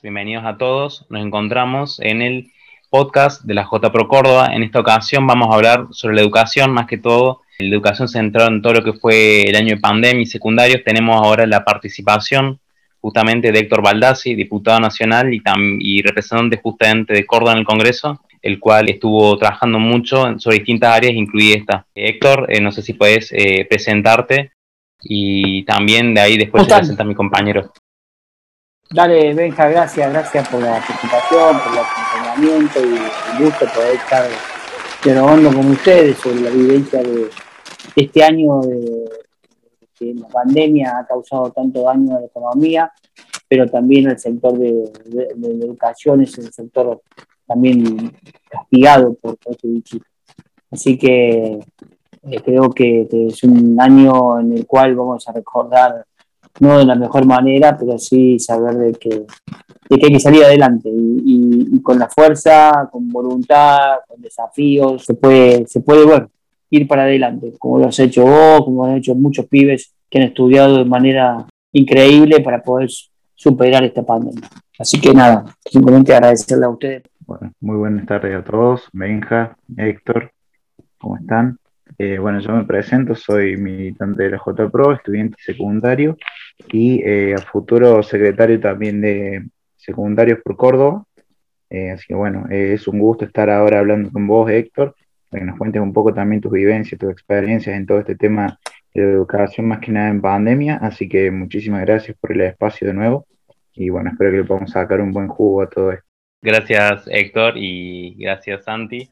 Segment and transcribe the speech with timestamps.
[0.00, 1.06] Buenas, bienvenidos a todos.
[1.10, 2.50] Nos encontramos en el
[2.90, 4.50] podcast de la J Pro Córdoba.
[4.54, 8.48] En esta ocasión vamos a hablar sobre la educación, más que todo, la educación centrada
[8.48, 10.82] en todo lo que fue el año de pandemia y secundarios.
[10.84, 12.58] Tenemos ahora la participación
[13.00, 15.42] justamente de Héctor Baldassi, diputado nacional y,
[15.80, 20.96] y representante justamente de Córdoba en el Congreso, el cual estuvo trabajando mucho sobre distintas
[20.96, 21.86] áreas, incluida esta.
[21.94, 24.52] Héctor, eh, no sé si puedes eh, presentarte
[25.02, 27.72] y también de ahí después se presenta mi compañero.
[28.92, 34.28] Dale, Benja, gracias, gracias por la presentación, por el acompañamiento y un gusto poder estar
[35.04, 37.30] dialogando con ustedes sobre la vivencia de
[37.94, 39.08] este año de
[39.94, 42.92] que la pandemia ha causado tanto daño a la economía,
[43.46, 47.00] pero también el sector de, la educación es el sector
[47.46, 48.12] también
[48.48, 50.06] castigado por, este bichito.
[50.68, 51.60] Así que
[52.28, 56.06] eh, creo que es un año en el cual vamos a recordar
[56.58, 59.08] no de la mejor manera, pero sí saber de que,
[59.88, 65.14] de que hay que salir adelante y, con la fuerza, con voluntad, con desafíos, se
[65.14, 66.30] puede, se puede bueno,
[66.70, 70.18] ir para adelante, como lo has hecho vos, como lo han hecho muchos pibes que
[70.18, 72.90] han estudiado de manera increíble para poder
[73.34, 74.48] superar esta pandemia.
[74.78, 77.02] Así que nada, simplemente agradecerle a ustedes.
[77.26, 80.32] Bueno, muy buenas tardes a todos, Benja, Héctor,
[80.98, 81.58] ¿cómo están?
[82.02, 86.16] Eh, bueno, yo me presento, soy militante de la JPRO, estudiante secundario
[86.72, 89.44] y eh, futuro secretario también de
[89.76, 91.04] secundarios por Córdoba.
[91.68, 94.94] Eh, así que bueno, es un gusto estar ahora hablando con vos, Héctor,
[95.28, 98.58] para que nos cuentes un poco también tus vivencias, tus experiencias en todo este tema
[98.94, 100.76] de educación, más que nada en pandemia.
[100.76, 103.26] Así que muchísimas gracias por el espacio de nuevo
[103.74, 106.06] y bueno, espero que le podamos sacar un buen jugo a todo esto.
[106.40, 109.10] Gracias, Héctor, y gracias, Santi.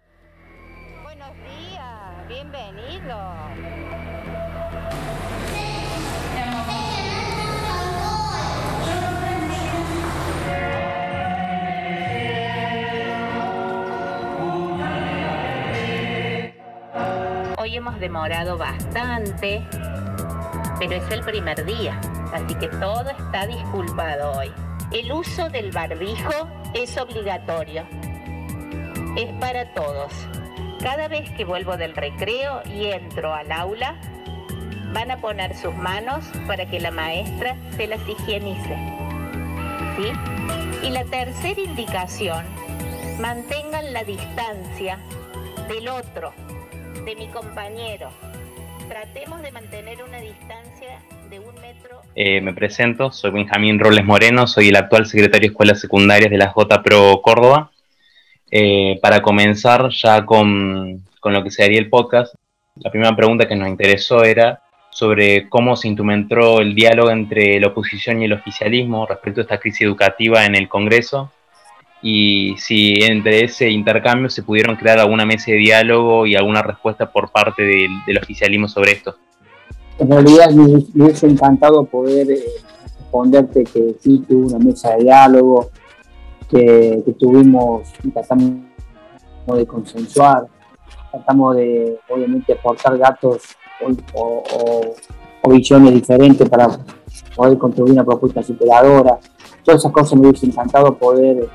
[17.78, 19.65] Hemos demorado bastante,
[20.81, 22.00] pero es el primer día,
[22.33, 24.53] así que todo está disculpado hoy.
[24.91, 27.87] El uso del barbijo es obligatorio.
[29.17, 30.12] Es para todos.
[30.83, 33.94] Cada vez que vuelvo del recreo y entro al aula,
[34.93, 38.77] van a poner sus manos para que la maestra se las higienice.
[39.97, 40.87] ¿Sí?
[40.87, 42.44] Y la tercera indicación,
[43.21, 44.99] mantengan la distancia
[45.69, 46.33] del otro
[47.08, 48.10] de mi compañero.
[48.86, 52.02] Tratemos de mantener una distancia de un metro.
[52.14, 56.36] Eh, me presento, soy Benjamín Robles Moreno, soy el actual secretario de Escuelas Secundarias de
[56.36, 57.70] la J Pro Córdoba.
[58.50, 62.34] Eh, para comenzar ya con, con lo que sería el podcast,
[62.74, 67.69] la primera pregunta que nos interesó era sobre cómo se instrumentó el diálogo entre la
[67.69, 71.32] oposición y el oficialismo respecto a esta crisis educativa en el Congreso
[72.03, 77.10] y si entre ese intercambio se pudieron crear alguna mesa de diálogo y alguna respuesta
[77.10, 79.16] por parte del, oficialismo sobre esto.
[79.98, 82.42] En realidad me, hubiese encantado poder eh,
[82.98, 85.70] responderte que sí, que hubo una mesa de diálogo,
[86.48, 88.53] que, tuvimos, tratamos
[89.54, 90.47] de consensuar,
[91.10, 93.42] tratamos de, obviamente, aportar datos
[94.14, 94.42] o,
[95.42, 96.69] o visiones diferentes para
[97.34, 99.19] poder construir una propuesta superadora.
[99.64, 101.48] Todas esas cosas me hubiese encantado poder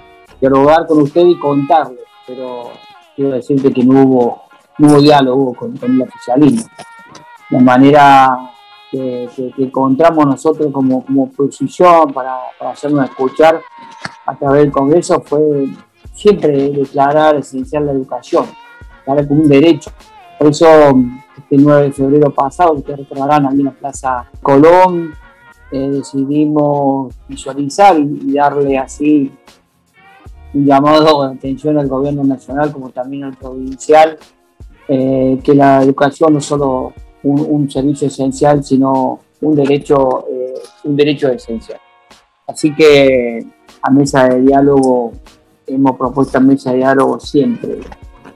[0.44, 2.72] dialogar con usted y contarle, pero
[3.16, 4.42] quiero decirte que no hubo,
[4.78, 6.70] no hubo diálogo con, el oficialismo.
[7.50, 8.52] La manera
[8.92, 13.62] que, encontramos nosotros como, como posición para, hacernos escuchar
[14.26, 15.70] a través del Congreso fue
[16.14, 18.46] siempre declarar esencial la educación,
[19.00, 19.92] declarar como un derecho.
[20.38, 20.68] Por eso,
[21.38, 25.14] este 9 de febrero pasado, ustedes recordarán, ahí en la Plaza Colón,
[25.72, 29.32] eh, decidimos visualizar y darle así
[30.54, 34.18] un llamado de atención al gobierno nacional como también al provincial,
[34.88, 40.54] eh, que la educación no es solo un, servicio esencial, sino un derecho, eh,
[40.84, 41.80] un derecho esencial.
[42.48, 43.46] Así que
[43.82, 45.14] a mesa de diálogo,
[45.66, 47.80] hemos propuesto a mesa de diálogo siempre,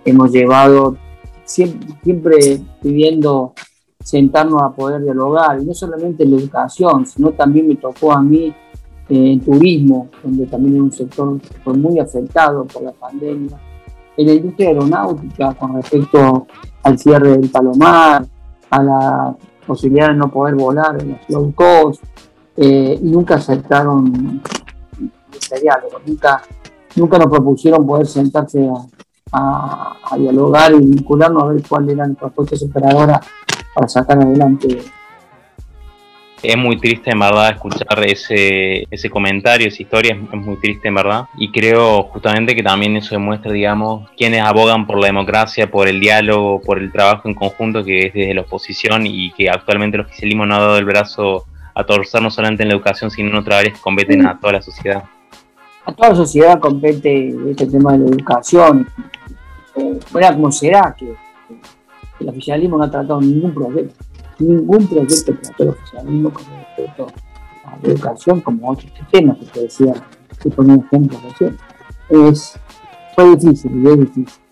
[0.06, 0.98] hemos llevado,
[1.44, 3.54] siempre, siempre pidiendo
[4.02, 8.22] sentarnos a poder dialogar, y no solamente en la educación, sino también me tocó a
[8.22, 8.56] mí
[9.10, 13.58] en turismo, donde también es un sector fue muy afectado por la pandemia,
[14.18, 16.48] en la industria aeronáutica con respecto
[16.84, 18.26] al cierre del Palomar,
[18.70, 22.04] a la posibilidad de no poder volar en los low cost,
[22.56, 24.42] eh, y nunca aceptaron
[25.32, 26.42] ese diálogo, nunca,
[26.96, 28.68] nunca nos propusieron poder sentarse
[29.32, 33.20] a, dialogar y vincularnos a ver cuál era la propuesta superadora
[33.76, 34.80] para sacar adelante
[36.44, 40.96] Es muy triste en verdad escuchar ese, ese comentario, esa historia, es, muy triste en
[40.96, 41.26] verdad.
[41.38, 46.00] Y creo justamente que también eso demuestra, digamos, quienes abogan por la democracia, por el
[46.00, 50.06] diálogo, por el trabajo en conjunto que es desde la oposición y que actualmente el
[50.06, 53.36] oficialismo no ha dado el brazo a torcer no solamente en la educación, sino en
[53.36, 55.04] otras áreas que competen a toda la sociedad.
[55.86, 58.88] A toda la sociedad compete este tema de la educación.
[59.76, 61.14] Eh, como será que
[62.20, 63.96] el oficialismo no ha tratado ningún proyecto
[64.40, 67.08] ningún proyecto el oficialismo con respecto
[67.66, 69.94] a la educación como otros temas que te decía,
[70.42, 71.58] que ponía ejemplos recién.
[72.10, 72.60] Es,
[73.16, 74.44] fue difícil y es difícil.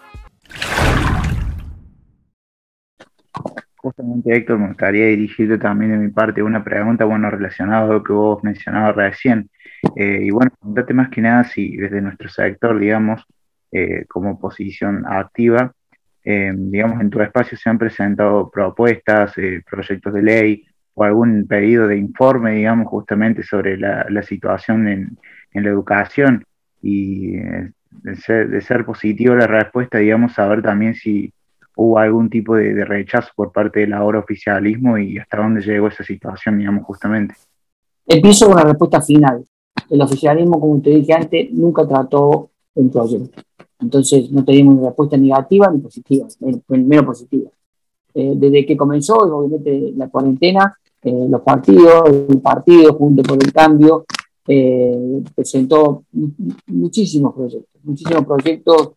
[3.77, 8.03] Justamente, Héctor, me gustaría dirigirte también de mi parte una pregunta, bueno, relacionada a lo
[8.03, 9.49] que vos mencionabas recién.
[9.95, 13.23] Eh, y bueno, preguntarte más que nada si desde nuestro sector, digamos,
[13.71, 15.73] eh, como posición activa,
[16.27, 21.45] eh, digamos, en tu espacio se han presentado propuestas, eh, proyectos de ley o algún
[21.45, 25.17] pedido de informe, digamos, justamente sobre la, situación en,
[25.53, 26.43] la educación
[26.81, 31.31] y eh, de, ser, de, ser, positivo la respuesta, digamos, saber también si
[31.75, 36.03] hubo algún tipo de, rechazo por parte del ahora oficialismo y hasta dónde llegó esa
[36.03, 37.35] situación, digamos, justamente.
[38.07, 39.45] Empiezo con la respuesta final.
[39.91, 43.43] El oficialismo, como te dije antes, nunca trató un proyecto.
[43.79, 46.27] Entonces no tenemos ni respuesta negativa ni positiva,
[46.67, 47.49] menos positiva.
[48.13, 50.73] Eh, desde que comenzó, obviamente, la cuarentena,
[51.03, 54.05] eh, los partidos, el partido junto por el cambio,
[54.47, 56.03] eh, presentó
[56.67, 58.91] muchísimos proyectos, muchísimos proyectos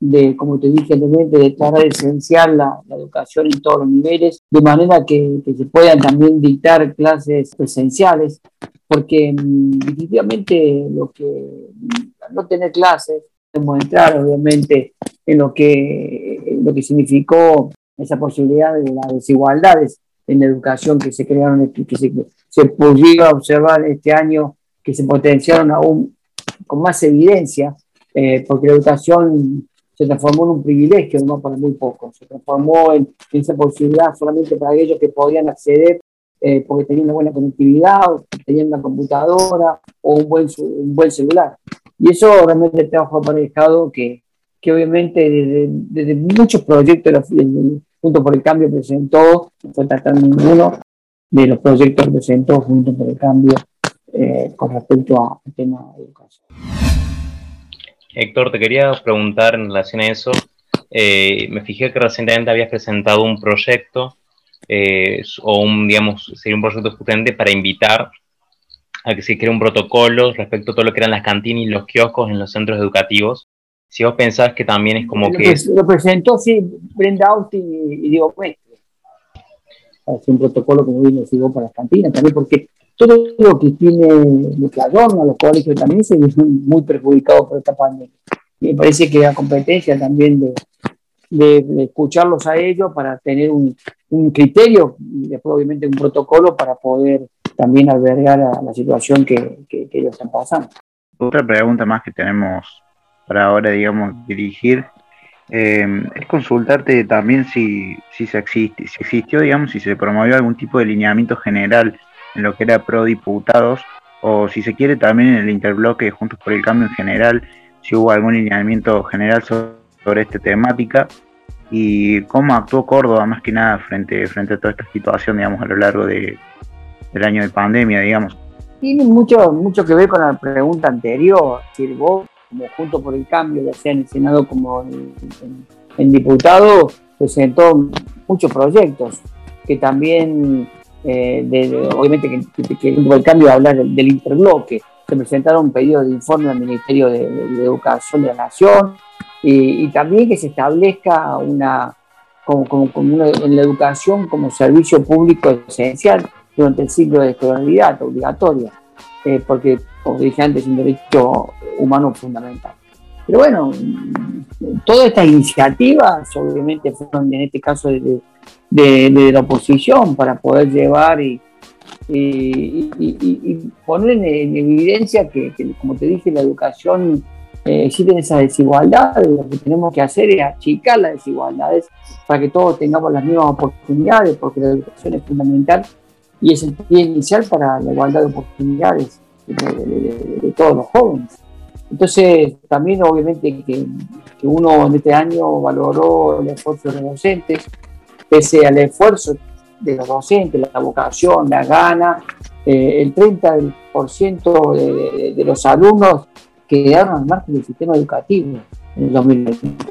[0.00, 4.60] de, como te dije anteriormente, de declarar esencial la, educación en todos los niveles, de
[4.60, 8.40] manera que, que, se puedan también dictar clases presenciales,
[8.88, 11.70] porque mm, definitivamente lo que
[12.32, 13.22] no tener clases
[13.60, 14.94] podemos entrar obviamente
[15.24, 21.12] en lo que, lo que significó esa posibilidad de las desigualdades en la educación que
[21.12, 22.12] se crearon, que se,
[22.48, 26.16] se pudieron observar este año, que se potenciaron aún
[26.66, 27.74] con más evidencia,
[28.14, 32.92] eh, porque la educación se transformó en un privilegio, no para muy pocos, se transformó
[32.92, 36.00] en, esa posibilidad solamente para aquellos que podían acceder
[36.40, 38.02] eh, porque tenían una buena conectividad,
[38.44, 41.56] tenían una computadora o un buen, un buen celular.
[41.98, 44.22] Y eso realmente trabajo aparejado que,
[44.60, 47.28] que obviamente desde, muchos proyectos
[48.00, 50.78] junto por el cambio presentó, no fue tratando ninguno
[51.30, 53.54] de los proyectos que presentó junto por el cambio
[54.12, 56.46] eh, con respecto al tema de educación.
[58.14, 60.30] Héctor, te quería preguntar en relación a eso.
[60.90, 64.16] Eh, me fijé que recientemente habías presentado un proyecto
[64.68, 68.10] eh, o un, digamos, sería un proyecto justamente para invitar
[69.06, 71.66] a que se cree un protocolo respecto a todo lo que eran las cantinas y
[71.66, 73.46] los kioscos en los centros educativos.
[73.88, 75.54] Si vos pensás que también es como que...
[75.72, 76.58] Lo presentó, sí,
[76.94, 78.74] Brenda Austin y, Diego Mestre.
[80.06, 84.08] Es un protocolo, como bien decimos, para las cantinas también, porque todo lo que tiene,
[84.58, 88.10] lo que adorna los colegios también se ve muy perjudicado por esta pandemia.
[88.60, 90.52] Y me parece que la competencia también de,
[91.30, 93.76] de, escucharlos a ellos para tener un,
[94.10, 99.58] un criterio y después obviamente un protocolo para poder también albergar a la situación que,
[99.70, 100.68] ellos están pasando.
[101.18, 102.82] Otra pregunta más que tenemos
[103.26, 104.84] para ahora, digamos, dirigir,
[105.48, 110.56] eh, es consultarte también si, si, se existe, si existió, digamos, si se promovió algún
[110.56, 111.98] tipo de lineamiento general
[112.34, 113.80] en lo que era pro diputados,
[114.20, 117.42] o si se quiere también en el interbloque Juntos por el Cambio en general,
[117.80, 119.72] si hubo algún lineamiento general sobre,
[120.14, 121.08] esta temática,
[121.70, 125.66] y cómo actuó Córdoba más que nada frente, frente a toda esta situación, digamos, a
[125.66, 126.38] lo largo de,
[127.12, 128.36] el año de pandemia, digamos.
[128.80, 131.60] Tiene mucho, mucho que ver con la pregunta anterior.
[131.74, 134.84] Si vos, como junto por el cambio, ya sea en el Senado como
[135.98, 137.88] en, diputado, presentó
[138.28, 139.22] muchos proyectos
[139.66, 140.68] que también,
[141.02, 144.80] eh, obviamente, que, junto por el cambio hablar del, interbloque.
[145.08, 147.24] Se presentaron pedidos de informe al Ministerio de,
[147.62, 148.94] Educación de la Nación
[149.48, 151.94] y, también que se establezca una,
[152.44, 158.72] como, como, en la educación como servicio público esencial durante el ciclo de escolaridad obligatoria,
[159.24, 162.72] eh, porque, como dije antes, es un derecho humano fundamental.
[163.24, 163.70] Pero bueno,
[164.84, 171.40] todas estas iniciativas, obviamente, fueron en este caso de, la oposición para poder llevar y,
[173.86, 177.22] poner en, evidencia que, como te dije, la educación
[177.66, 179.26] eh, existen esas desigualdades.
[179.26, 181.88] Lo que tenemos que hacer es achicar las desigualdades
[182.26, 185.82] para que todos tengamos las mismas oportunidades, porque la educación es fundamental
[186.40, 191.38] y es el pie inicial para la igualdad de oportunidades de, todos los jóvenes.
[191.90, 193.86] Entonces, también obviamente que,
[194.42, 197.66] uno en este año valoró el esfuerzo de los docentes,
[198.28, 199.34] pese al esfuerzo
[199.80, 202.22] de los docentes, la vocación, la gana.
[202.64, 206.26] Eh, el 30% de, de, los alumnos
[206.68, 208.58] quedaron al margen del sistema educativo
[208.96, 209.84] en el 2020,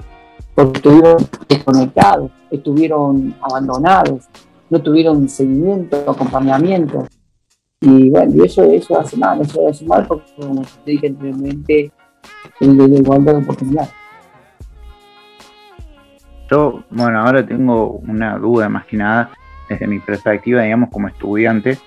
[0.54, 1.18] porque estuvieron
[1.48, 4.28] desconectados, estuvieron abandonados,
[4.70, 7.08] no tuvieron seguimiento, acompañamiento.
[7.82, 11.92] Y bueno, y eso, eso hace mal, eso hace mal porque, como te dije anteriormente,
[12.60, 13.92] el de la igualdad de oportunidades.
[16.50, 19.32] Yo, bueno, ahora tengo una duda más que nada
[19.70, 21.78] desde mi perspectiva, digamos, como estudiante.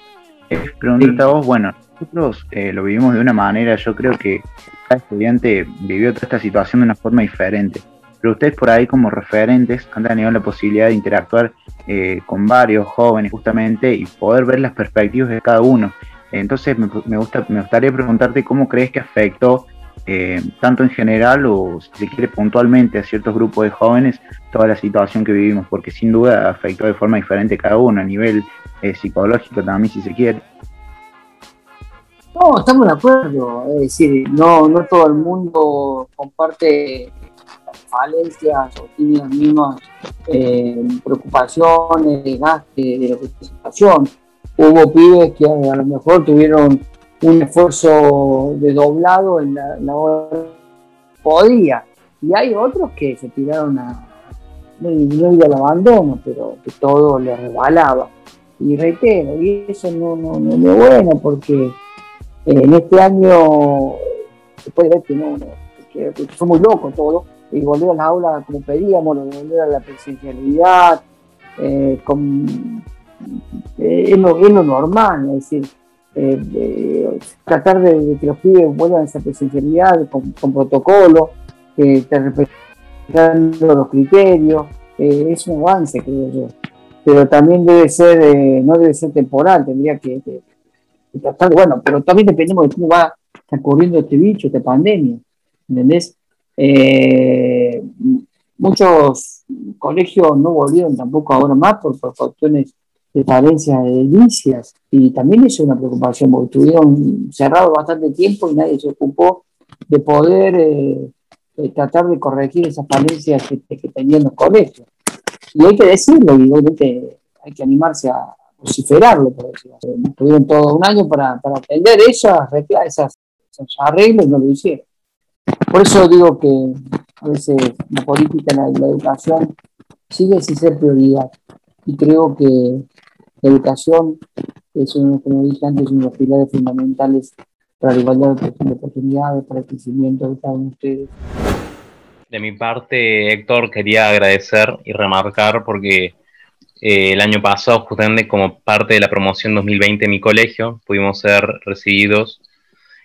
[0.48, 4.40] Es preguntarte a vos, bueno, nosotros eh, lo vivimos de una manera, yo creo que
[4.88, 7.80] cada estudiante vivió toda esta situación de una forma diferente.
[8.20, 11.52] Pero ustedes por ahí como referentes han tenido la posibilidad de interactuar
[11.86, 15.92] eh, con varios jóvenes justamente y poder ver las perspectivas de cada uno.
[16.32, 16.86] Entonces me,
[17.16, 19.66] gusta, me gustaría preguntarte cómo crees que afectó
[20.06, 24.20] eh, tanto en general o si se quiere puntualmente a ciertos grupos de jóvenes
[24.52, 28.04] toda la situación que vivimos, porque sin duda afectó de forma diferente cada uno, a
[28.04, 28.42] nivel
[28.80, 30.40] eh, psicológico también si se quiere.
[32.40, 37.10] No, estamos de acuerdo, es decir, no, no todo el mundo comparte
[37.88, 39.80] falencias o tiene las mismas
[40.28, 44.08] eh, preocupaciones, desgaste de representación.
[44.56, 46.80] Hubo pibes que a lo mejor tuvieron
[47.22, 50.46] un esfuerzo de doblado en la, hora
[51.22, 51.84] podía.
[52.20, 54.06] Y hay otros que se tiraron a,
[54.80, 58.08] no, no al abandono, pero que todo le rebalaba.
[58.60, 61.70] Y reitero, y eso no, no, no, es bueno porque
[62.48, 63.96] en este año
[64.56, 65.36] se puede ver que no,
[65.92, 69.80] que, fue muy loco todo, y volver a las aulas como pedíamos, volver a la
[69.80, 71.02] presencialidad,
[71.58, 72.82] eh, con,
[73.78, 75.66] eh, es, lo, es, lo, normal, es decir,
[76.14, 81.30] eh, tratar de, que los pibes vuelvan a esa presencialidad con, protocolo,
[81.76, 86.48] que respetando los criterios, es un avance, creo yo.
[87.04, 90.20] Pero también debe ser, no debe ser temporal, tendría que,
[91.52, 93.14] bueno, pero también dependemos de cómo va
[93.50, 95.18] ocurriendo este bicho, esta pandemia,
[95.68, 96.16] ¿entendés?
[96.56, 97.82] Eh,
[98.58, 99.44] muchos
[99.78, 102.74] colegios no volvieron tampoco ahora más por, cuestiones
[103.14, 108.78] de falencias edilicias y también es una preocupación porque estuvieron cerrados bastante tiempo y nadie
[108.78, 109.44] se ocupó
[109.86, 111.10] de poder eh,
[111.56, 114.86] eh, tratar de corregir esas falencias que, tenían los colegios.
[115.54, 116.52] Y hay que decirlo, y
[117.44, 119.78] hay que animarse a vociferarlo, por decirlo.
[120.16, 123.14] Tuvieron todo un año para, para atender esas, esas,
[123.50, 124.84] esos arreglos y no lo hicieron.
[125.70, 126.72] Por eso digo que
[127.20, 127.56] a veces
[127.90, 129.54] la política, la, la educación
[130.08, 131.30] sigue sin ser prioridad.
[131.86, 132.44] Y creo que
[133.40, 134.18] la educación
[134.74, 137.34] es uno, como dije antes, uno de los pilares fundamentales
[137.78, 141.08] para la igualdad de oportunidades, para el crecimiento de cada uno de ustedes.
[142.28, 146.14] De mi parte, Héctor, quería agradecer y remarcar porque
[146.80, 151.20] eh, el año pasado, justamente como parte de la promoción 2020 de mi colegio, pudimos
[151.20, 152.40] ser recibidos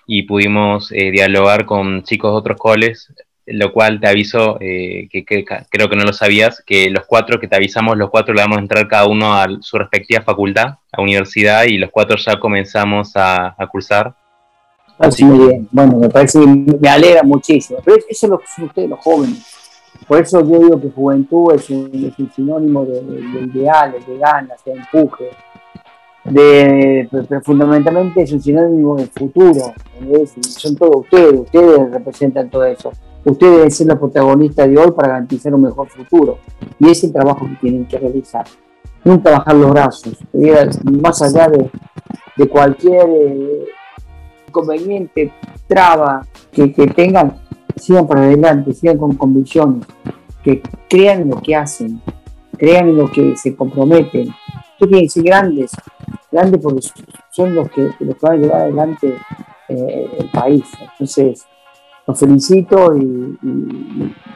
[0.05, 3.11] y pudimos eh, dialogar con chicos de otros coles,
[3.45, 7.47] lo cual te aviso, eh, que, creo que no lo sabías, que los cuatro que
[7.47, 11.01] te avisamos, los cuatro le vamos a entrar cada uno a su respectiva facultad, a
[11.01, 14.15] universidad, y los cuatro ya comenzamos a, cursar.
[14.99, 18.65] Así muy bien, bueno, me parece, me alegra muchísimo, pero eso es lo que son
[18.65, 19.52] ustedes los jóvenes.
[20.07, 24.63] Por eso yo digo que juventud es un, sinónimo de, de, de ideales, de ganas,
[24.65, 25.29] de empuje,
[26.25, 29.73] de, pero fundamentalmente es un sinónimo del futuro.
[30.41, 32.91] Son todos ustedes, ustedes representan todo eso.
[33.25, 36.39] Ustedes deben ser los protagonistas de hoy para garantizar un mejor futuro.
[36.79, 38.45] Y es el trabajo que tienen que realizar.
[39.03, 40.17] Nunca bajar los brazos,
[40.83, 41.69] más allá de,
[42.37, 43.65] de cualquier eh,
[44.47, 45.33] inconveniente,
[45.67, 47.35] traba que tengan,
[47.75, 49.85] sigan para adelante, sigan con convicciones,
[50.43, 52.01] que crean en lo que hacen,
[52.57, 54.33] crean en lo que se comprometen.
[54.77, 55.71] Tienen que ser grandes,
[56.31, 56.87] grandes porque
[57.31, 59.15] son los que, los que van a llevar adelante
[59.69, 60.65] eh, el país.
[60.81, 61.45] Entonces,
[62.05, 63.37] los felicito y,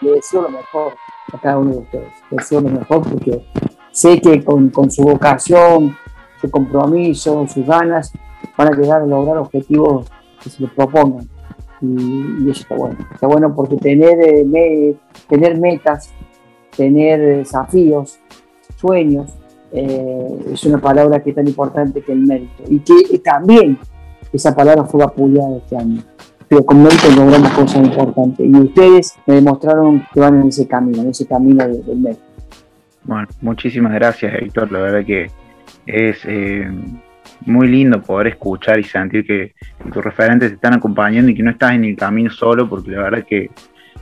[0.01, 0.93] le deseo lo mejor
[1.33, 2.13] a cada uno de ustedes.
[2.31, 3.45] Les deseo lo mejor porque
[3.91, 5.95] sé que con, su vocación,
[6.39, 8.13] su compromiso, sus ganas,
[8.57, 10.07] van a llegar a lograr objetivos
[10.41, 11.27] que se les propongan.
[11.81, 12.97] Y, eso está bueno.
[13.13, 14.95] Está bueno porque tener, eh,
[15.27, 16.13] tener metas,
[16.75, 18.19] tener desafíos,
[18.75, 19.37] sueños,
[19.71, 22.63] eh, es una palabra que es tan importante que el mérito.
[22.69, 23.77] Y que también
[24.31, 26.01] esa palabra fue vapuleada este año.
[26.47, 28.45] Pero con mérito logramos cosas importantes.
[28.45, 32.21] Y ustedes me demostraron que van en ese camino, en ese camino del mérito.
[33.03, 34.71] Bueno, muchísimas gracias, Héctor.
[34.71, 35.31] La verdad que
[35.85, 36.69] es eh,
[37.45, 39.53] muy lindo poder escuchar y sentir que,
[39.91, 43.03] tus referentes te están acompañando y que no estás en el camino solo, porque la
[43.03, 43.49] verdad que,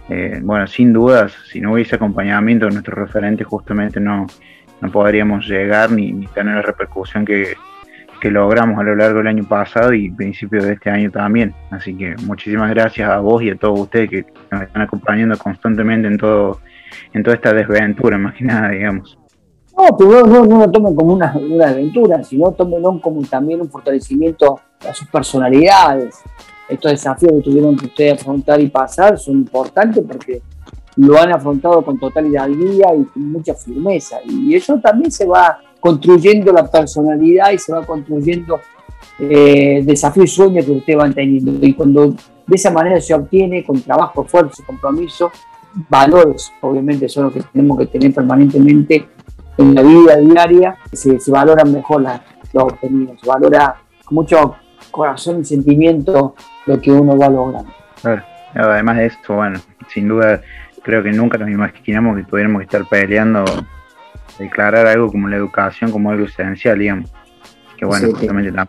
[0.09, 4.25] eh, bueno, sin dudas, si no hubiese acompañamiento de nuestros referentes, justamente no,
[4.81, 7.55] no podríamos llegar ni, tener la repercusión que,
[8.23, 11.53] logramos a lo largo del año pasado y principios de este año también.
[11.69, 16.07] Así que muchísimas gracias a vos y a todos ustedes que nos están acompañando constantemente
[16.07, 16.59] en todo
[17.13, 19.15] en toda esta desventura, más que nada, digamos.
[19.77, 23.69] No, pero no, no, lo tomen como una, una aventura, sino tómenlo como también un
[23.69, 26.15] fortalecimiento a sus personalidades.
[26.69, 30.41] Estos desafíos que tuvieron que ustedes afrontar y pasar son importantes porque
[30.95, 34.17] lo han afrontado con total hidalguía y con mucha firmeza.
[34.25, 38.61] Y eso también se va construyendo la personalidad y se va construyendo
[39.19, 41.65] eh, desafíos y sueños que ustedes van teniendo.
[41.65, 45.31] Y cuando de esa manera se obtiene con trabajo, esfuerzo, compromiso,
[45.89, 49.05] valores, obviamente son los que tenemos que tener permanentemente
[49.57, 52.21] en la vida diaria, se, se valoran mejor las,
[52.53, 54.55] los obtenidos, se valora con mucho
[54.91, 56.35] corazón y sentimiento
[56.65, 57.71] lo que uno va logrando.
[58.53, 59.59] además de esto, bueno,
[59.89, 60.41] sin duda
[60.83, 63.43] creo que nunca nos imaginamos que tuviéramos que estar peleando,
[64.39, 67.11] declarar algo como la educación como algo esencial, digamos.
[67.77, 68.07] Que bueno,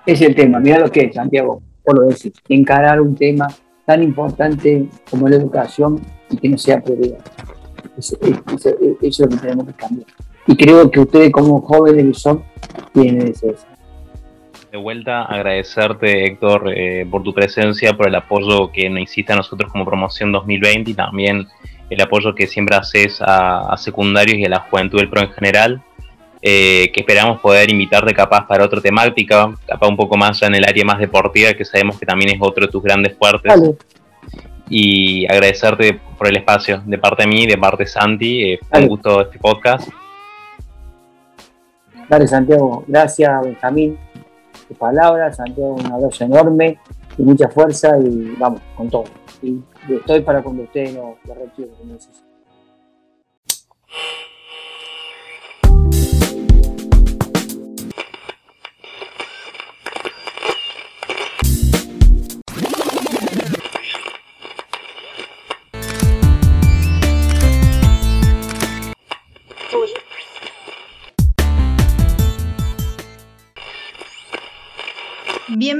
[0.06, 3.46] es el tema, mira lo que es, Santiago, por lo decir, encarar un tema
[3.84, 7.18] tan importante como la educación y que no sea prioridad.
[7.96, 8.18] Eso,
[9.00, 10.08] es lo que tenemos que cambiar.
[10.46, 12.44] Y creo que ustedes como jóvenes que son,
[12.92, 13.54] tienen eso.
[14.70, 19.36] De vuelta, agradecerte Héctor eh, por tu presencia, por el apoyo que nos hiciste a
[19.36, 21.46] nosotros como promoción 2020 y también
[21.88, 25.82] el apoyo que siempre haces a, secundarios y a la juventud del PRO en general.
[26.42, 30.64] Eh, que esperamos poder invitarte capaz para otra temática, capaz un poco más en el
[30.64, 33.52] área más deportiva, que sabemos que también es otro de tus grandes fuertes
[34.68, 38.52] y agradecerte por el espacio de parte de mí, de parte de Santi.
[38.52, 39.88] Eh, fue un gusto este podcast.
[42.08, 42.84] Dale, Santiago.
[42.86, 43.98] Gracias, Benjamín.
[44.68, 46.78] Tu palabra, Santiago, un abrazo enorme
[47.18, 49.04] y mucha fuerza y vamos, con todo.
[49.42, 51.74] Y estoy para cuando ustedes lo, lo requieran,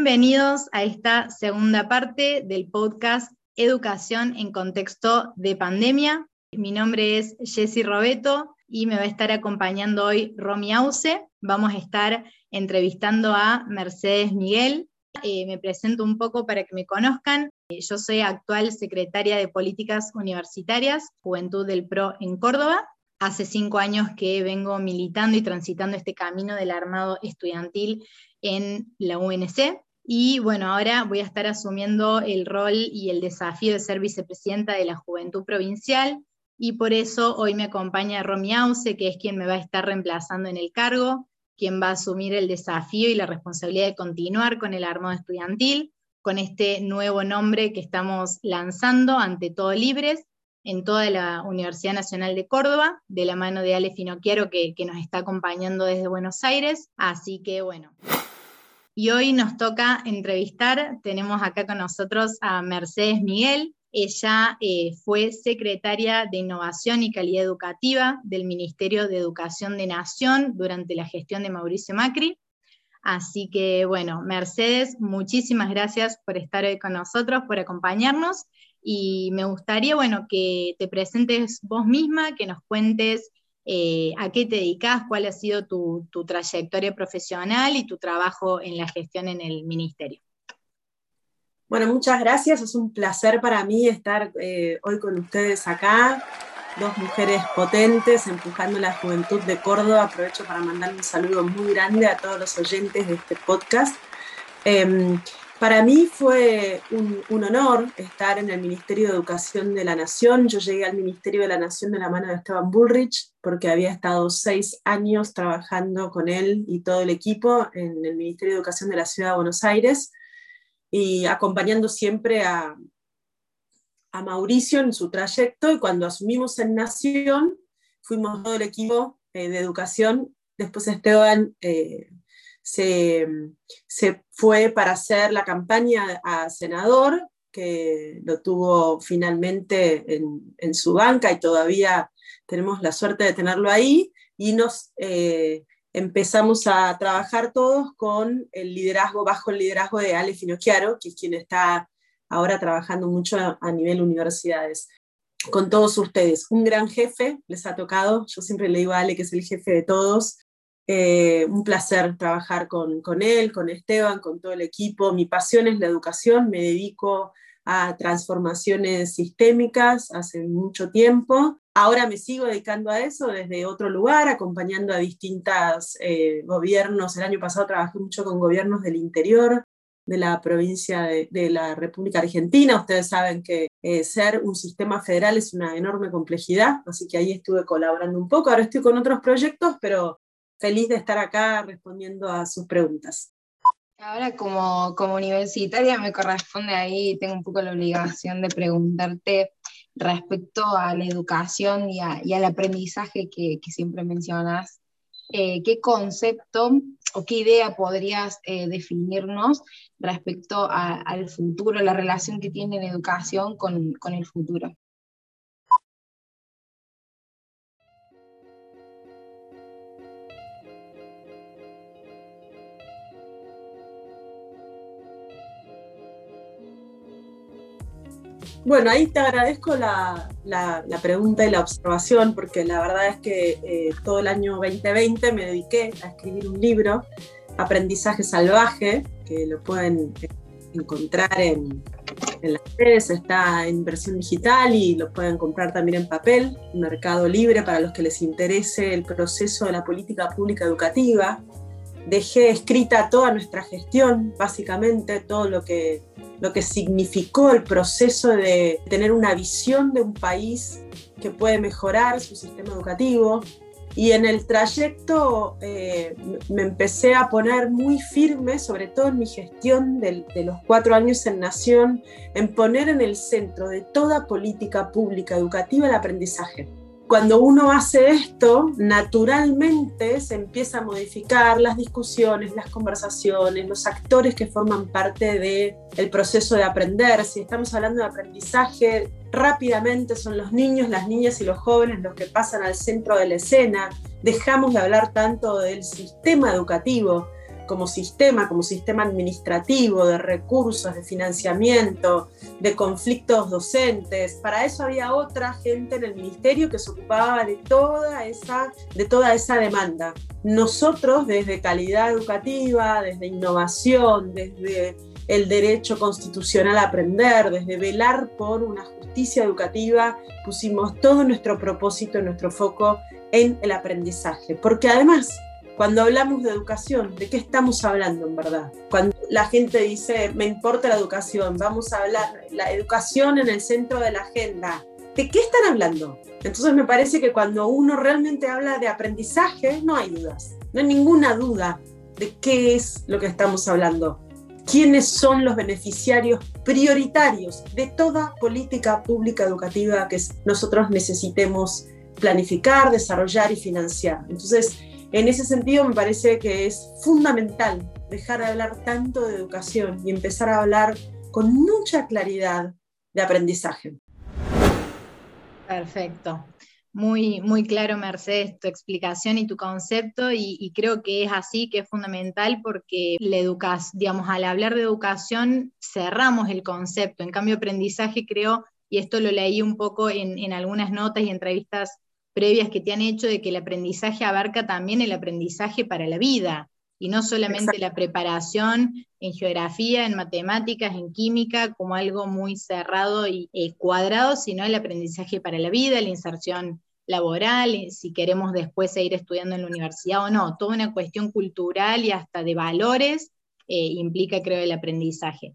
[0.07, 6.29] Bienvenidos a esta segunda parte del podcast Educación en contexto de pandemia.
[6.53, 11.23] Mi nombre es Jessy Robeto y me va a estar acompañando hoy Romy Ause.
[11.41, 14.89] Vamos a estar entrevistando a Mercedes Miguel.
[15.25, 17.51] Eh, me presento un poco para que me conozcan.
[17.69, 22.89] Eh, yo soy actual secretaria de Políticas Universitarias, Juventud del PRO en Córdoba.
[23.19, 28.07] Hace cinco años que vengo militando y transitando este camino del armado estudiantil
[28.41, 29.85] en la UNC.
[30.09, 34.75] Y bueno, ahora voy a estar asumiendo el rol y el desafío de ser vicepresidenta
[34.75, 36.25] de la Juventud Provincial.
[36.57, 39.85] Y por eso hoy me acompaña Romy Ause, que es quien me va a estar
[39.85, 44.59] reemplazando en el cargo, quien va a asumir el desafío y la responsabilidad de continuar
[44.59, 45.93] con el armado estudiantil,
[46.23, 50.25] con este nuevo nombre que estamos lanzando ante todo Libres
[50.63, 54.85] en toda la Universidad Nacional de Córdoba, de la mano de Ale Finocchiaro, que, que
[54.85, 56.91] nos está acompañando desde Buenos Aires.
[56.97, 57.91] Así que bueno.
[58.99, 63.75] Y hoy nos toca entrevistar, tenemos acá con nosotros a Mercedes Miguel.
[63.93, 70.55] Ella eh, fue secretaria de Innovación y Calidad Educativa del Ministerio de Educación de Nación
[70.57, 72.39] durante la gestión de Mauricio Macri.
[73.03, 78.47] Así que, bueno, Mercedes, muchísimas gracias por estar hoy con nosotros, por acompañarnos.
[78.83, 83.31] Y me gustaría, bueno, que te presentes vos misma, que nos cuentes
[83.69, 88.77] eh, a qué te dedicas, cuál ha sido tu, trayectoria profesional y tu trabajo en
[88.77, 90.21] la gestión en el ministerio.
[91.69, 92.63] Bueno, muchas gracias.
[92.63, 96.25] Es un placer para mí estar eh, hoy con ustedes acá.
[96.79, 100.05] Dos mujeres potentes empujando la juventud de Córdoba.
[100.05, 103.97] Aprovecho para mandar un saludo muy grande a todos los oyentes de este podcast.
[104.65, 105.21] Em,
[105.59, 110.49] para mí fue un, honor estar en el Ministerio de Educación de la Nación.
[110.49, 113.91] Yo llegué al Ministerio de la Nación de la mano de Esteban Bullrich porque había
[113.91, 118.91] estado seis años trabajando con él y todo el equipo en el Ministerio de Educación
[118.91, 120.13] de la Ciudad de Buenos Aires
[120.91, 122.77] y acompañando siempre a,
[124.25, 127.59] Mauricio en su trayecto y cuando asumimos en Nación
[128.01, 130.35] fuimos todo el equipo eh, de educación.
[130.57, 132.09] Después Esteban eh,
[132.67, 133.29] se,
[134.33, 141.41] fue para hacer la campaña a senador, que lo tuvo finalmente en, su banca y
[141.41, 142.11] todavía
[142.45, 148.75] tenemos la suerte de tenerlo ahí, y nos eh, empezamos a trabajar todos con el
[148.75, 151.89] liderazgo, bajo el liderazgo de Ale Finocchiaro, que es quien está
[152.29, 154.89] ahora trabajando mucho a, nivel universidades.
[155.51, 156.47] con todos ustedes.
[156.51, 159.45] Un gran jefe les ha tocado, yo siempre le digo a Ale que es el
[159.45, 160.39] jefe de todos.
[160.89, 165.13] Eh, un placer trabajar con, con él, con Esteban, con todo el equipo.
[165.13, 167.33] Mi pasión es la educación, me dedico
[167.65, 171.61] a transformaciones sistémicas hace mucho tiempo.
[171.75, 177.17] Ahora me sigo dedicando a eso desde otro lugar, acompañando a distintos eh, gobiernos.
[177.17, 179.65] El año pasado trabajé mucho con gobiernos del interior
[180.07, 182.77] de la provincia de, la República Argentina.
[182.77, 187.33] Ustedes saben que eh, ser un sistema federal es una enorme complejidad, así que ahí
[187.33, 188.51] estuve colaborando un poco.
[188.51, 190.21] Ahora estoy con otros proyectos, pero
[190.59, 193.33] feliz de estar acá respondiendo a sus preguntas.
[193.99, 199.53] Ahora como, como universitaria me corresponde ahí, tengo un poco la obligación de preguntarte
[199.95, 204.81] respecto a la educación y, al aprendizaje que, siempre mencionas,
[205.31, 206.79] eh, ¿qué concepto
[207.15, 209.63] o qué idea podrías eh, definirnos
[209.99, 214.77] respecto al futuro, la relación que tiene la educación con, con el futuro?
[228.67, 230.29] Bueno, ahí te agradezco la,
[231.01, 235.47] pregunta y la observación, porque la verdad es que eh, todo el año 2020 me
[235.47, 237.05] dediqué a escribir un libro,
[237.59, 240.29] Aprendizaje Salvaje, que lo pueden eh,
[240.75, 241.81] encontrar en,
[242.43, 247.29] en las redes, está en versión digital y lo pueden comprar también en papel, Mercado
[247.29, 251.41] Libre para los que les interese el proceso de la política pública educativa.
[252.09, 256.03] Dejé escrita toda nuestra gestión, básicamente todo lo que
[256.41, 260.83] lo que significó el proceso de tener una visión de un país
[261.21, 263.41] que puede mejorar su sistema educativo.
[263.95, 266.15] Y en el trayecto eh,
[266.51, 270.95] me empecé a poner muy firme, sobre todo en mi gestión de, de los cuatro
[270.95, 272.03] años en Nación,
[272.35, 276.69] en poner en el centro de toda política pública educativa el aprendizaje
[277.09, 284.35] cuando uno hace esto, naturalmente se empieza a modificar las discusiones, las conversaciones, los actores
[284.35, 287.25] que forman parte del el proceso de aprender.
[287.25, 292.15] Si estamos hablando de aprendizaje, rápidamente son los niños, las niñas y los jóvenes los
[292.15, 293.89] que pasan al centro de la escena.
[294.23, 297.29] Dejamos de hablar tanto del sistema educativo
[297.67, 302.29] como sistema, como sistema administrativo, de recursos, de financiamiento,
[302.61, 304.35] de conflictos docentes.
[304.43, 309.05] Para eso había otra gente en el ministerio que se ocupaba de toda esa, de
[309.05, 310.15] toda esa demanda.
[310.43, 314.97] Nosotros desde calidad educativa, desde innovación, desde
[315.29, 322.23] el derecho constitucional a aprender, desde velar por una justicia educativa, pusimos todo nuestro propósito,
[322.23, 322.99] nuestro foco
[323.33, 324.55] en el aprendizaje.
[324.55, 325.37] Porque además
[325.77, 328.73] cuando hablamos de educación, ¿de qué estamos hablando en verdad?
[328.91, 333.61] Cuando la gente dice, me importa la educación, vamos a hablar, la educación en el
[333.61, 334.85] centro de la agenda,
[335.15, 336.19] ¿de qué están hablando?
[336.43, 340.87] Entonces me parece que cuando uno realmente habla de aprendizaje, no hay dudas, no hay
[340.87, 341.79] ninguna duda
[342.19, 344.21] de qué es lo que estamos hablando.
[344.65, 351.87] ¿Quiénes son los beneficiarios prioritarios de toda política pública educativa que nosotros necesitemos
[352.19, 354.25] planificar, desarrollar y financiar?
[354.29, 354.77] Entonces,
[355.13, 360.11] en ese sentido, me parece que es fundamental dejar de hablar tanto de educación y
[360.11, 360.97] empezar a hablar
[361.31, 362.75] con mucha claridad
[363.13, 363.95] de aprendizaje.
[365.69, 366.45] Perfecto.
[366.93, 371.81] Muy, muy claro, Mercedes, tu explicación y tu concepto, y, creo que es así, que
[371.81, 377.23] es fundamental porque la educación, digamos, al hablar de educación cerramos el concepto.
[377.23, 382.01] En cambio, aprendizaje creo, y esto lo leí un poco en algunas notas y entrevistas
[382.37, 386.19] previas que te han hecho de que el aprendizaje abarca también el aprendizaje para la
[386.19, 386.69] vida
[386.99, 393.27] y no solamente la preparación en geografía, en matemáticas, en química, como algo muy cerrado
[393.27, 398.93] y eh, cuadrado, sino el aprendizaje para la vida, la inserción laboral, si queremos después
[398.93, 403.33] seguir estudiando en la universidad o no, toda una cuestión cultural y hasta de valores
[403.67, 405.55] eh, implica, creo, el aprendizaje.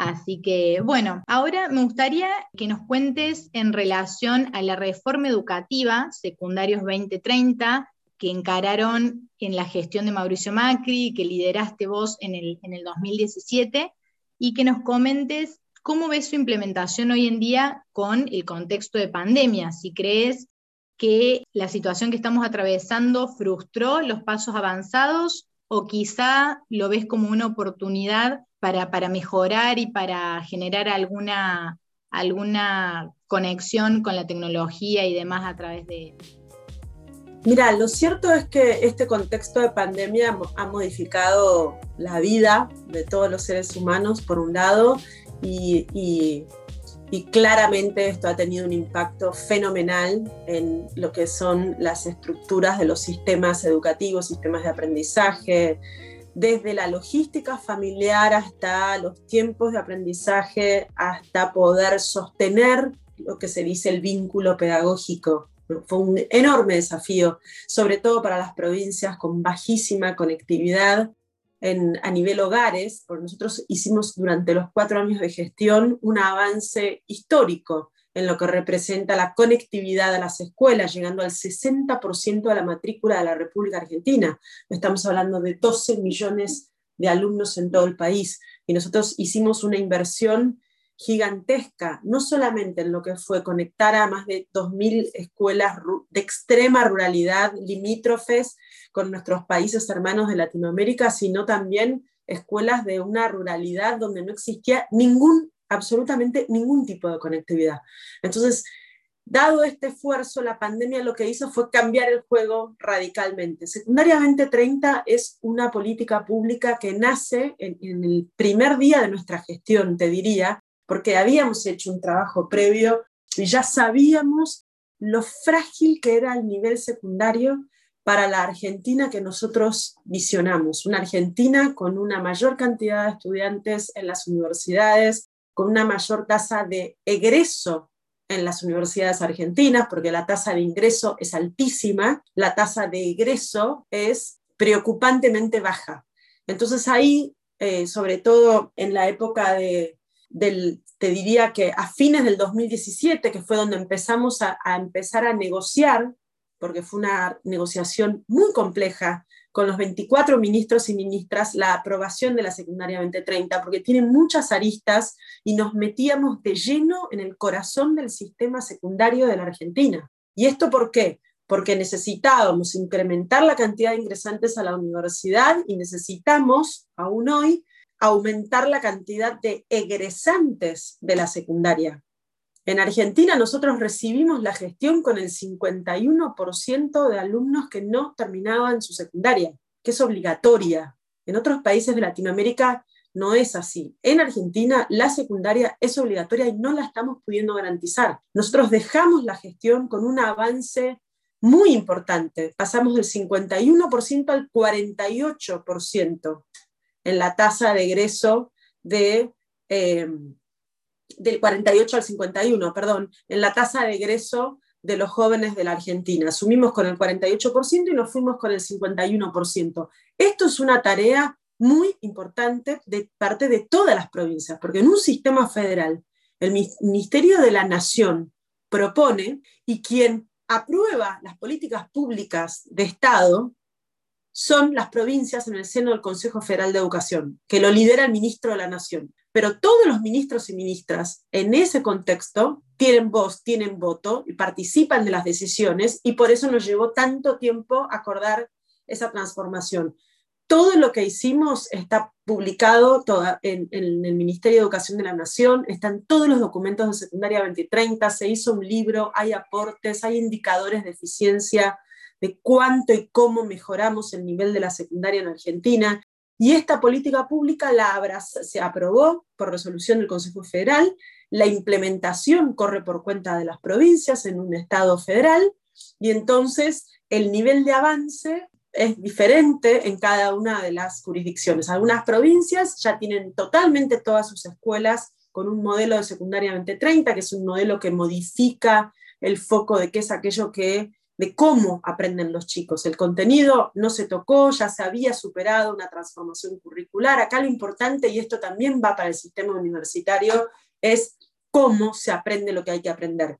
[0.00, 6.08] Así que, bueno, ahora me gustaría que nos cuentes en relación a la reforma educativa
[6.10, 7.86] secundarios 2030
[8.16, 12.82] que encararon en la gestión de Mauricio Macri, que lideraste vos en el, en el
[12.82, 13.92] 2017,
[14.38, 19.08] y que nos comentes cómo ves su implementación hoy en día con el contexto de
[19.08, 20.48] pandemia, si crees
[20.96, 27.28] que la situación que estamos atravesando frustró los pasos avanzados o quizá lo ves como
[27.28, 31.78] una oportunidad para, mejorar y para generar alguna,
[32.10, 36.14] alguna conexión con la tecnología y demás a través de...
[37.44, 43.30] Mira, lo cierto es que este contexto de pandemia ha modificado la vida de todos
[43.30, 44.98] los seres humanos, por un lado,
[45.40, 45.86] y,
[47.10, 52.84] y claramente esto ha tenido un impacto fenomenal en lo que son las estructuras de
[52.84, 55.80] los sistemas educativos, sistemas de aprendizaje,
[56.34, 63.64] desde la logística familiar hasta los tiempos de aprendizaje, hasta poder sostener lo que se
[63.64, 65.50] dice el vínculo pedagógico.
[65.86, 67.38] Fue un enorme desafío,
[67.68, 71.10] sobre todo para las provincias con bajísima conectividad
[72.02, 77.92] a nivel hogares, porque nosotros hicimos durante los cuatro años de gestión un avance histórico
[78.14, 83.18] en lo que representa la conectividad a las escuelas, llegando al 60% de la matrícula
[83.18, 84.38] de la República Argentina.
[84.68, 88.40] Estamos hablando de 12 millones de alumnos en todo el país.
[88.66, 90.60] Y nosotros hicimos una inversión
[90.96, 95.78] gigantesca, no solamente en lo que fue conectar a más de 2.000 escuelas
[96.10, 98.58] de extrema ruralidad limítrofes
[98.92, 104.86] con nuestros países hermanos de Latinoamérica, sino también escuelas de una ruralidad donde no existía
[104.90, 107.78] ningún, absolutamente ningún tipo de conectividad.
[108.20, 108.64] Entonces,
[109.24, 113.66] dado este esfuerzo, la pandemia lo que hizo fue cambiar el juego radicalmente.
[113.66, 119.42] Secundariamente 30 es una política pública que nace en, en el primer día de nuestra
[119.42, 123.04] gestión, te diría, porque habíamos hecho un trabajo previo
[123.36, 124.66] y ya sabíamos
[124.98, 127.64] lo frágil que era el nivel secundario
[128.02, 134.08] para la Argentina que nosotros visionamos, una Argentina con una mayor cantidad de estudiantes en
[134.08, 137.90] las universidades, con una mayor tasa de egreso
[138.28, 143.86] en las universidades argentinas, porque la tasa de ingreso es altísima, la tasa de egreso
[143.90, 146.06] es preocupantemente baja.
[146.46, 152.24] Entonces ahí, eh, sobre todo en la época de, del, te diría que a fines
[152.24, 156.14] del 2017, que fue donde empezamos a, empezar a negociar,
[156.58, 162.42] porque fue una negociación muy compleja con los 24 ministros y ministras, la aprobación de
[162.42, 167.96] la secundaria 2030, porque tiene muchas aristas y nos metíamos de lleno en el corazón
[167.96, 170.10] del sistema secundario de la Argentina.
[170.34, 171.20] ¿Y esto por qué?
[171.46, 177.64] Porque necesitábamos incrementar la cantidad de ingresantes a la universidad y necesitamos, aún hoy,
[177.98, 182.02] aumentar la cantidad de egresantes de la secundaria.
[182.66, 188.92] En Argentina nosotros recibimos la gestión con el 51% de alumnos que no terminaban su
[188.92, 190.96] secundaria, que es obligatoria.
[191.26, 193.96] En otros países de Latinoamérica no es así.
[194.02, 198.20] En Argentina la secundaria es obligatoria y no la estamos pudiendo garantizar.
[198.34, 201.00] Nosotros dejamos la gestión con un avance
[201.40, 202.54] muy importante.
[202.56, 206.44] Pasamos del 51% al 48%
[207.04, 209.32] en la tasa de egreso de,
[209.68, 210.08] eh,
[211.18, 215.72] del 48 al 51, perdón, en la tasa de egreso de los jóvenes de la
[215.72, 216.28] Argentina.
[216.28, 219.88] Asumimos con el 48% y nos fuimos con el 51%.
[220.16, 224.96] Esto es una tarea muy importante de parte de todas las provincias, porque en un
[224.96, 226.02] sistema federal,
[226.40, 228.32] el Ministerio de la Nación
[228.70, 233.52] propone y quien aprueba las políticas públicas de Estado
[234.32, 238.12] son las provincias en el seno del Consejo Federal de Educación, que lo lidera el
[238.12, 239.14] ministro de la Nación.
[239.32, 245.04] Pero todos los ministros y ministras en ese contexto tienen voz, tienen voto y participan
[245.04, 248.50] de las decisiones y por eso nos llevó tanto tiempo acordar
[248.86, 249.96] esa transformación.
[250.46, 253.04] Todo lo que hicimos está publicado
[253.42, 257.40] en, en, el Ministerio de Educación de la Nación, están todos los documentos de secundaria
[257.40, 261.78] 2030, se hizo un libro, hay aportes, hay indicadores de eficiencia
[262.20, 266.02] de cuánto y cómo mejoramos el nivel de la secundaria en Argentina.
[266.42, 270.96] Y esta política pública la se aprobó por resolución del Consejo Federal,
[271.28, 275.52] la implementación corre por cuenta de las provincias en un Estado federal,
[275.98, 281.68] y entonces el nivel de avance es diferente en cada una de las jurisdicciones.
[281.68, 287.20] Algunas provincias ya tienen totalmente todas sus escuelas con un modelo de secundaria 2030, que
[287.20, 292.32] es un modelo que modifica el foco de qué es aquello que de cómo aprenden
[292.32, 292.86] los chicos.
[292.86, 297.20] El contenido no se tocó, ya se había superado una transformación curricular.
[297.20, 300.48] Acá lo importante, y esto también va para el sistema universitario,
[300.80, 301.18] es
[301.50, 303.38] cómo se aprende lo que hay que aprender.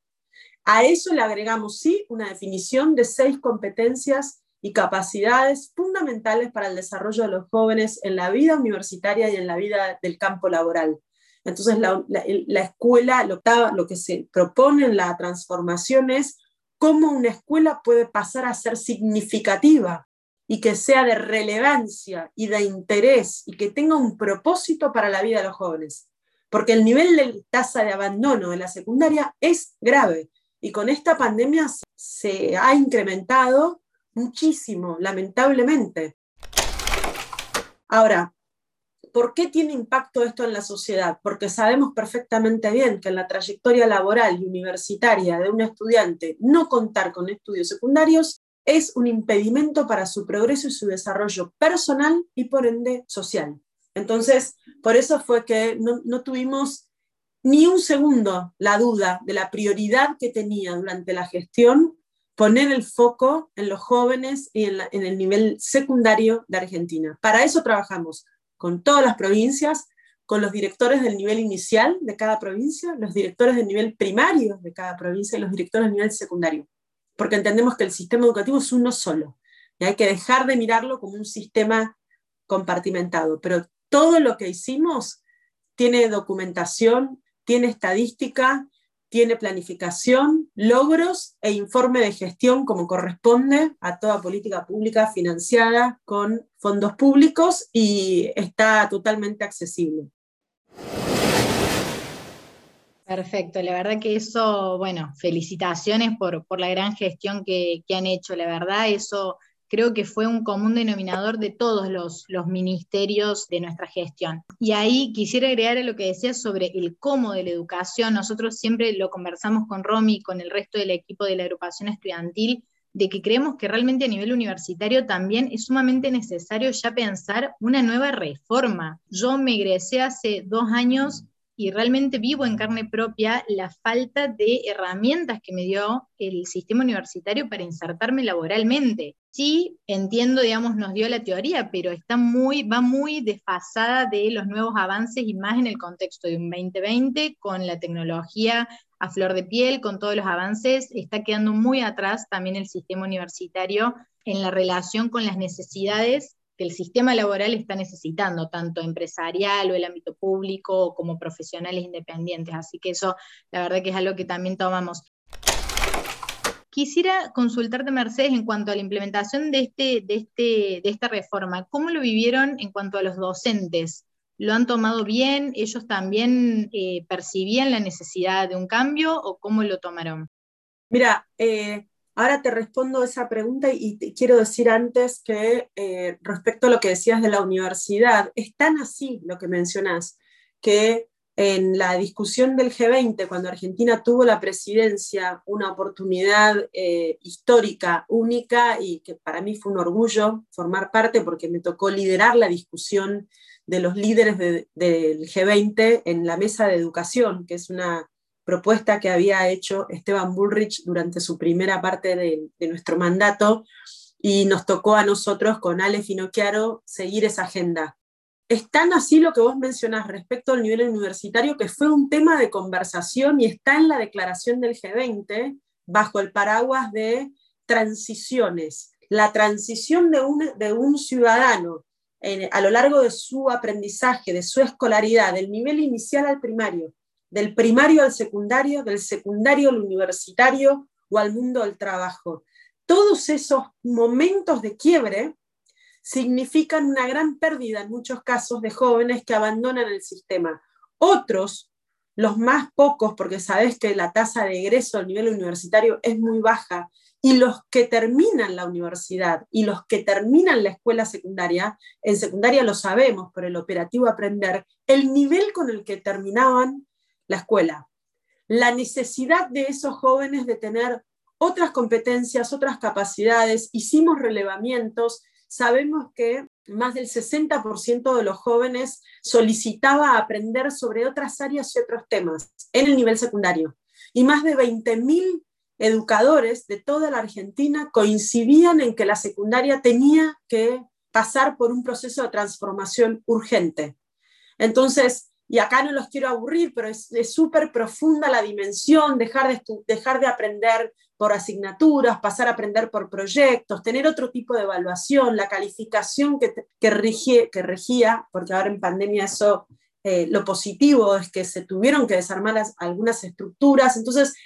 [0.66, 6.77] A eso le agregamos, sí, una definición de seis competencias y capacidades fundamentales para el
[6.77, 10.99] desarrollo de los jóvenes en la vida universitaria y en la vida del campo laboral.
[11.45, 12.05] Entonces, la,
[12.61, 13.40] escuela, lo,
[13.75, 16.37] lo que se propone en la transformación es
[16.81, 20.09] cómo una escuela puede pasar a ser significativa
[20.49, 25.21] y que sea de relevancia y de interés y que tenga un propósito para la
[25.21, 26.09] vida de los jóvenes.
[26.49, 31.19] Porque el nivel de tasa de abandono de la secundaria es grave y con esta
[31.19, 33.83] pandemia se ha incrementado
[34.14, 36.16] muchísimo, lamentablemente.
[37.88, 38.33] Ahora,
[39.12, 41.18] ¿Por qué tiene impacto esto en la sociedad?
[41.23, 46.68] Porque sabemos perfectamente bien que en la trayectoria laboral y universitaria de un estudiante no
[46.68, 52.44] contar con estudios secundarios es un impedimento para su progreso y su desarrollo personal y
[52.44, 53.61] por ende social.
[53.94, 56.88] Entonces, por eso fue que no, tuvimos
[57.42, 61.96] ni un segundo la duda de la prioridad que tenía durante la gestión
[62.37, 67.18] poner el foco en los jóvenes y en, el nivel secundario de Argentina.
[67.20, 68.25] Para eso trabajamos
[68.61, 69.88] con todas las provincias,
[70.27, 74.75] con los directores del nivel inicial de cada provincia, los directores del nivel primario de
[74.75, 76.68] cada provincia y los directores del nivel secundario,
[77.16, 79.38] porque entendemos que el sistema educativo es uno solo
[79.79, 81.96] y hay que dejar de mirarlo como un sistema
[82.46, 85.25] compartimentado, pero todo lo que hicimos
[85.75, 88.68] tiene documentación, tiene estadística,
[89.11, 96.46] tiene planificación, logros e informe de gestión como corresponde a toda política pública financiada con
[96.57, 100.05] fondos públicos y está totalmente accesible.
[103.05, 108.37] Perfecto, la verdad que eso, bueno, felicitaciones por, la gran gestión que, que han hecho,
[108.37, 109.37] la verdad eso
[109.71, 114.43] creo que fue un común denominador de todos los, ministerios de nuestra gestión.
[114.59, 118.15] Y ahí quisiera agregar a lo que decías sobre el cómo de la educación.
[118.15, 121.89] Nosotros siempre lo conversamos con Romy y con el resto del equipo de la agrupación
[121.89, 127.55] estudiantil, de que creemos que realmente a nivel universitario también es sumamente necesario ya pensar
[127.61, 128.99] una nueva reforma.
[129.09, 131.25] Yo me egresé hace dos años
[131.61, 136.83] y realmente vivo en carne propia la falta de herramientas que me dio el sistema
[136.83, 139.16] universitario para insertarme laboralmente.
[139.31, 144.46] Sí, entiendo, digamos, nos dio la teoría, pero está muy, va muy desfasada de los
[144.46, 148.66] nuevos avances y más en el contexto de un 2020 con la tecnología
[148.99, 153.05] a flor de piel, con todos los avances, está quedando muy atrás también el sistema
[153.05, 153.94] universitario
[154.25, 159.75] en la relación con las necesidades que el sistema laboral está necesitando, tanto empresarial o
[159.75, 162.55] el ámbito público como profesionales independientes.
[162.55, 163.16] Así que eso,
[163.51, 165.03] la verdad que es algo que también tomamos.
[166.68, 171.64] Quisiera consultarte, Mercedes, en cuanto a la implementación de, este, de, este, de esta reforma.
[171.70, 174.05] ¿Cómo lo vivieron en cuanto a los docentes?
[174.37, 175.53] ¿Lo han tomado bien?
[175.55, 180.29] ¿Ellos también eh, percibían la necesidad de un cambio o cómo lo tomaron?
[180.90, 181.87] Mira, eh,
[182.21, 186.91] Ahora te respondo esa pregunta y quiero decir antes que eh, respecto a lo que
[186.91, 190.19] decías de la universidad, es tan así lo que mencionas,
[190.61, 198.05] que en la discusión del G20, cuando Argentina tuvo la presidencia, una oportunidad eh, histórica,
[198.07, 202.49] única, y que para mí fue un orgullo formar parte porque me tocó liderar la
[202.49, 203.31] discusión
[203.65, 208.11] de los líderes del G20 en la mesa de educación, que es una
[208.51, 213.65] propuesta que había hecho Esteban Bullrich durante su primera parte de, nuestro mandato
[214.21, 217.97] y nos tocó a nosotros con Ale Finocchiaro seguir esa agenda.
[218.49, 222.51] Es así lo que vos mencionás respecto al nivel universitario que fue un tema de
[222.51, 227.31] conversación y está en la declaración del G20 bajo el paraguas de
[227.67, 228.91] transiciones.
[229.09, 231.85] La transición de un, de un ciudadano
[232.51, 236.93] a lo largo de su aprendizaje, de su escolaridad, del nivel inicial al primario,
[237.31, 242.45] del primario al secundario, del secundario al universitario o al mundo del trabajo.
[242.87, 245.37] Todos esos momentos de quiebre
[246.03, 250.61] significan una gran pérdida en muchos casos de jóvenes que abandonan el sistema.
[250.99, 251.71] Otros,
[252.16, 256.40] los más pocos, porque sabes que la tasa de egreso al nivel universitario es muy
[256.40, 256.90] baja,
[257.23, 262.62] y los que terminan la universidad y los que terminan la escuela secundaria, en secundaria
[262.62, 266.87] lo sabemos por el operativo Aprender, el nivel con el que terminaban
[267.31, 267.88] la escuela.
[268.49, 271.05] La necesidad de esos jóvenes de tener
[271.38, 273.71] otras competencias, otras capacidades.
[273.73, 275.23] Hicimos relevamientos.
[275.47, 282.03] Sabemos que más del 60% de los jóvenes solicitaba aprender sobre otras áreas y otros
[282.09, 283.76] temas en el nivel secundario.
[284.12, 285.45] Y más de 20.000
[285.78, 291.85] educadores de toda la Argentina coincidían en que la secundaria tenía que pasar por un
[291.85, 293.97] proceso de transformación urgente.
[294.59, 299.61] Entonces, y acá no los quiero aburrir, pero es súper profunda la dimensión, dejar de,
[299.88, 305.36] dejar de aprender por asignaturas, pasar a aprender por proyectos, tener otro tipo de evaluación,
[305.36, 309.66] la calificación que, que, que regía, porque ahora en pandemia eso,
[310.05, 314.36] eh, lo positivo es que se tuvieron que desarmar algunas estructuras, entonces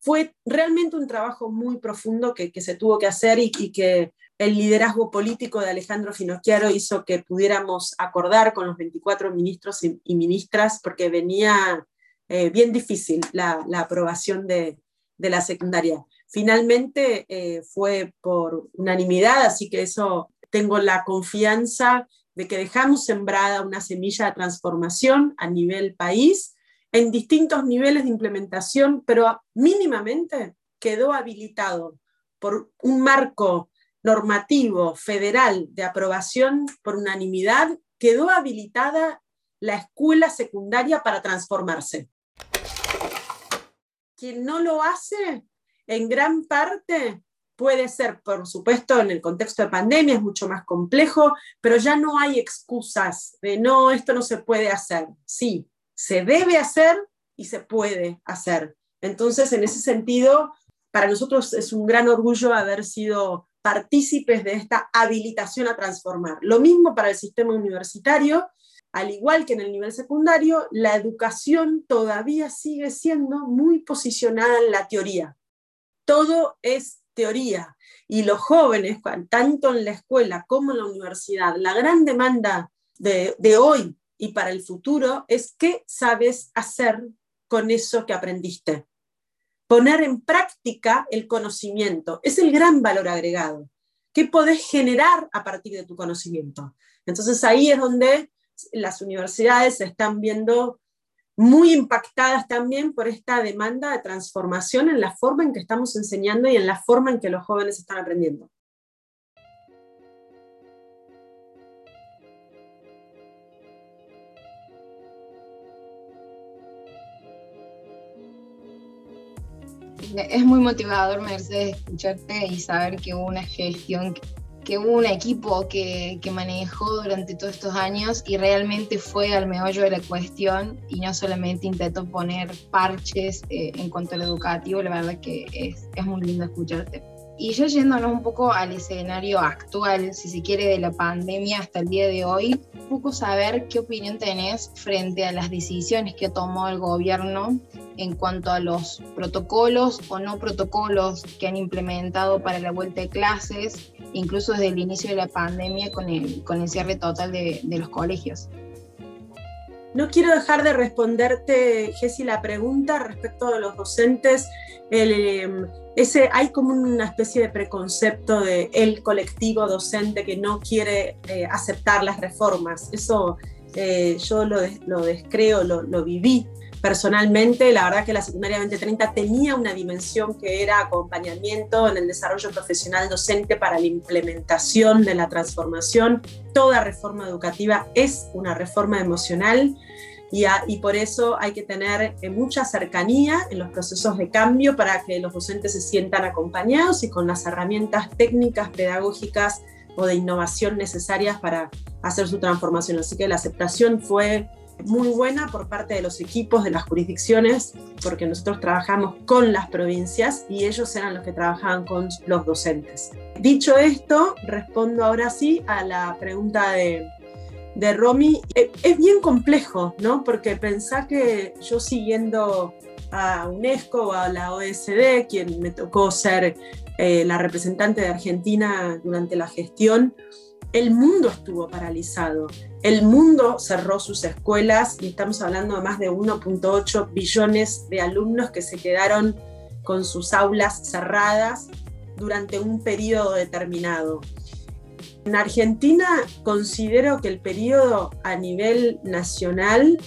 [0.00, 4.14] fue realmente un trabajo muy profundo que, que se tuvo que hacer y, y que
[4.38, 10.14] el liderazgo político de Alejandro Finocchiaro hizo que pudiéramos acordar con los 24 ministros y,
[10.14, 11.86] ministras, porque venía
[12.28, 14.78] eh, bien difícil la, aprobación de,
[15.18, 16.04] la secundaria.
[16.26, 23.62] Finalmente eh, fue por unanimidad, así que eso tengo la confianza de que dejamos sembrada
[23.62, 26.56] una semilla de transformación a nivel país
[26.90, 31.98] en distintos niveles de implementación, pero mínimamente quedó habilitado
[32.38, 33.70] por un marco
[34.04, 39.22] normativo federal de aprobación por unanimidad, quedó habilitada
[39.60, 42.10] la escuela secundaria para transformarse.
[44.16, 45.44] Quien no lo hace,
[45.86, 47.22] en gran parte
[47.56, 51.96] puede ser, por supuesto, en el contexto de pandemia es mucho más complejo, pero ya
[51.96, 55.08] no hay excusas de no, esto no se puede hacer.
[55.24, 58.76] Sí, se debe hacer y se puede hacer.
[59.00, 60.52] Entonces, en ese sentido,
[60.90, 66.36] para nosotros es un gran orgullo haber sido partícipes de esta habilitación a transformar.
[66.42, 68.46] Lo mismo para el sistema universitario,
[68.92, 74.70] al igual que en el nivel secundario, la educación todavía sigue siendo muy posicionada en
[74.70, 75.38] la teoría.
[76.04, 77.74] Todo es teoría.
[78.06, 78.98] Y los jóvenes,
[79.30, 84.32] tanto en la escuela como en la universidad, la gran demanda de, de hoy y
[84.32, 87.02] para el futuro es qué sabes hacer
[87.48, 88.86] con eso que aprendiste
[89.74, 92.20] poner en práctica el conocimiento.
[92.22, 93.68] Es el gran valor agregado.
[94.12, 96.76] ¿Qué podés generar a partir de tu conocimiento?
[97.04, 98.30] Entonces ahí es donde
[98.70, 100.80] las universidades se están viendo
[101.36, 106.48] muy impactadas también por esta demanda de transformación en la forma en que estamos enseñando
[106.48, 108.48] y en la forma en que los jóvenes están aprendiendo.
[120.16, 124.14] Es muy motivador, Mercedes, escucharte y saber que hubo una gestión,
[124.64, 129.46] que hubo un equipo que, que, manejó durante todos estos años y realmente fue al
[129.46, 134.82] meollo de la cuestión y no solamente intentó poner parches eh, en cuanto al educativo,
[134.82, 137.13] la verdad que es, es muy lindo escucharte.
[137.36, 141.80] Y ya yéndonos un poco al escenario actual, si se quiere, de la pandemia hasta
[141.80, 146.28] el día de hoy, un poco saber qué opinión tenés frente a las decisiones que
[146.28, 147.58] tomó el gobierno
[147.96, 153.08] en cuanto a los protocolos o no protocolos que han implementado para la vuelta de
[153.08, 157.60] clases, incluso desde el inicio de la pandemia con el, con el cierre total de,
[157.64, 158.48] los colegios.
[159.92, 164.48] No quiero dejar de responderte, Jessy, la pregunta respecto de los docentes.
[164.90, 165.66] Em,
[165.96, 171.46] ese, hay como una especie de preconcepto de el colectivo docente que no quiere eh,
[171.46, 172.88] aceptar las reformas.
[172.92, 173.38] Eso
[173.74, 176.46] eh, yo lo, lo descreo, lo, lo, viví
[176.82, 177.72] personalmente.
[177.72, 182.50] La verdad que la secundaria 2030 tenía una dimensión que era acompañamiento en el desarrollo
[182.50, 186.22] profesional docente para la implementación de la transformación.
[186.52, 189.76] Toda reforma educativa es una reforma emocional
[190.66, 195.04] y, por eso hay que tener eh, mucha cercanía en los procesos de cambio para
[195.04, 199.62] que los docentes se sientan acompañados y con las herramientas técnicas, pedagógicas
[199.96, 201.70] o de innovación necesarias para
[202.02, 202.98] hacer su transformación.
[202.98, 204.48] Así que la aceptación fue
[204.84, 207.72] muy buena por parte de los equipos de las jurisdicciones,
[208.02, 213.12] porque nosotros trabajamos con las provincias y ellos eran los que trabajaban con los docentes.
[213.38, 217.08] Dicho esto, respondo ahora sí a la pregunta de,
[217.74, 220.24] de Romy, eh, es bien complejo, ¿no?
[220.24, 222.74] Porque pensá que yo siguiendo
[223.10, 226.56] a UNESCO o a la OSD, quien me tocó ser
[226.98, 230.14] eh, la representante de Argentina durante la gestión,
[230.72, 232.48] el mundo estuvo paralizado.
[232.82, 238.50] El mundo cerró sus escuelas y estamos hablando de más de 1.8 billones de alumnos
[238.50, 239.36] que se quedaron
[239.84, 241.68] con sus aulas cerradas
[242.16, 244.20] durante un periodo determinado.
[245.24, 246.06] En Argentina
[246.42, 249.98] considero que el periodo a nivel nacional,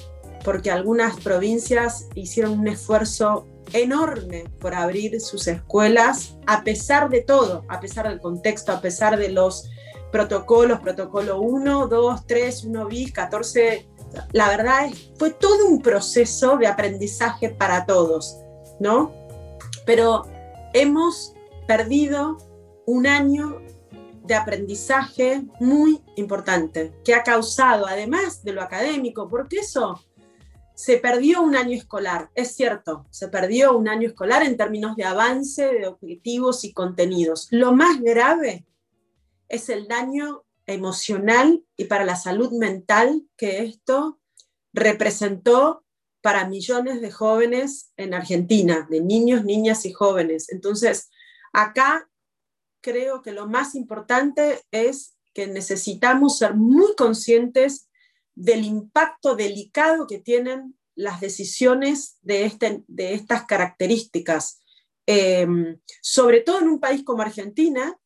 [0.43, 7.65] porque algunas provincias hicieron un esfuerzo enorme por abrir sus escuelas, a pesar de todo,
[7.67, 9.69] a pesar del contexto, a pesar de los
[10.11, 13.87] protocolos, protocolo 1, 2, 3, 1 bis, 14,
[14.31, 18.37] la verdad es, fue todo un proceso de aprendizaje para todos,
[18.79, 19.11] ¿no?
[19.85, 20.25] Pero
[20.73, 21.33] hemos
[21.67, 22.37] perdido
[22.85, 23.59] un año
[24.27, 30.03] de aprendizaje muy importante, que ha causado, además de lo académico, porque eso
[30.75, 35.05] se perdió un año escolar, es cierto, se perdió un año escolar en términos de
[35.05, 37.47] avance, de objetivos y contenidos.
[37.49, 38.67] Lo más grave
[39.47, 44.19] es el daño emocional y para la salud mental que esto
[44.73, 45.83] representó
[46.21, 50.51] para millones de jóvenes en Argentina, de niños, niñas y jóvenes.
[50.51, 51.09] Entonces,
[51.53, 52.07] acá
[52.81, 57.89] creo que lo más importante es que necesitamos ser muy conscientes
[58.35, 64.59] del impacto delicado que tienen las decisiones de, este, de estas características,
[65.05, 67.99] em, sobre todo en un país como Argentina,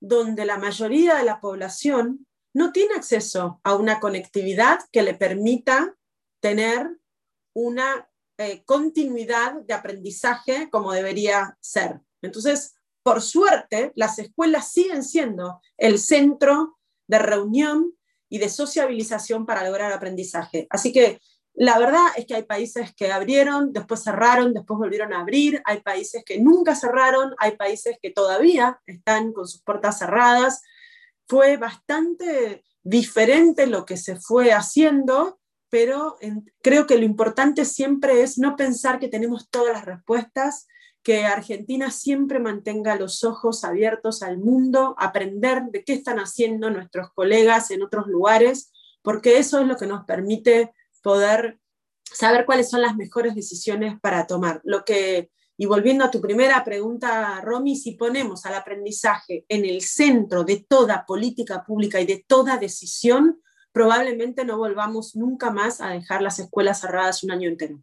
[0.00, 5.96] donde la mayoría de la población no tiene acceso a una conectividad que le permita
[6.40, 6.98] tener
[7.54, 8.08] una
[8.38, 12.00] eh, continuidad de aprendizaje como debería ser.
[12.22, 17.94] Entonces, por suerte, las escuelas siguen siendo el centro de reunión
[18.28, 20.66] y de sociabilización para lograr aprendizaje.
[20.70, 21.20] Así que
[21.54, 25.80] la verdad es que hay países que abrieron, después cerraron, después volvieron a abrir, hay
[25.80, 30.62] países que nunca cerraron, hay países que todavía están con sus puertas cerradas.
[31.28, 36.16] Fue bastante diferente lo que se fue haciendo, pero
[36.62, 40.68] creo que lo importante siempre es no pensar que tenemos todas las respuestas,
[41.02, 47.10] que Argentina siempre mantenga los ojos abiertos al mundo, aprender de qué están haciendo nuestros
[47.12, 48.72] colegas en otros lugares,
[49.02, 50.72] porque eso es lo que nos permite
[51.02, 51.58] poder
[52.04, 54.60] saber cuáles son las mejores decisiones para tomar.
[54.64, 59.80] Lo que, y volviendo a tu primera pregunta, Romy, si ponemos al aprendizaje en el
[59.82, 63.40] centro de toda política pública y de toda decisión,
[63.72, 67.80] probablemente no volvamos nunca más a dejar las escuelas cerradas un año entero.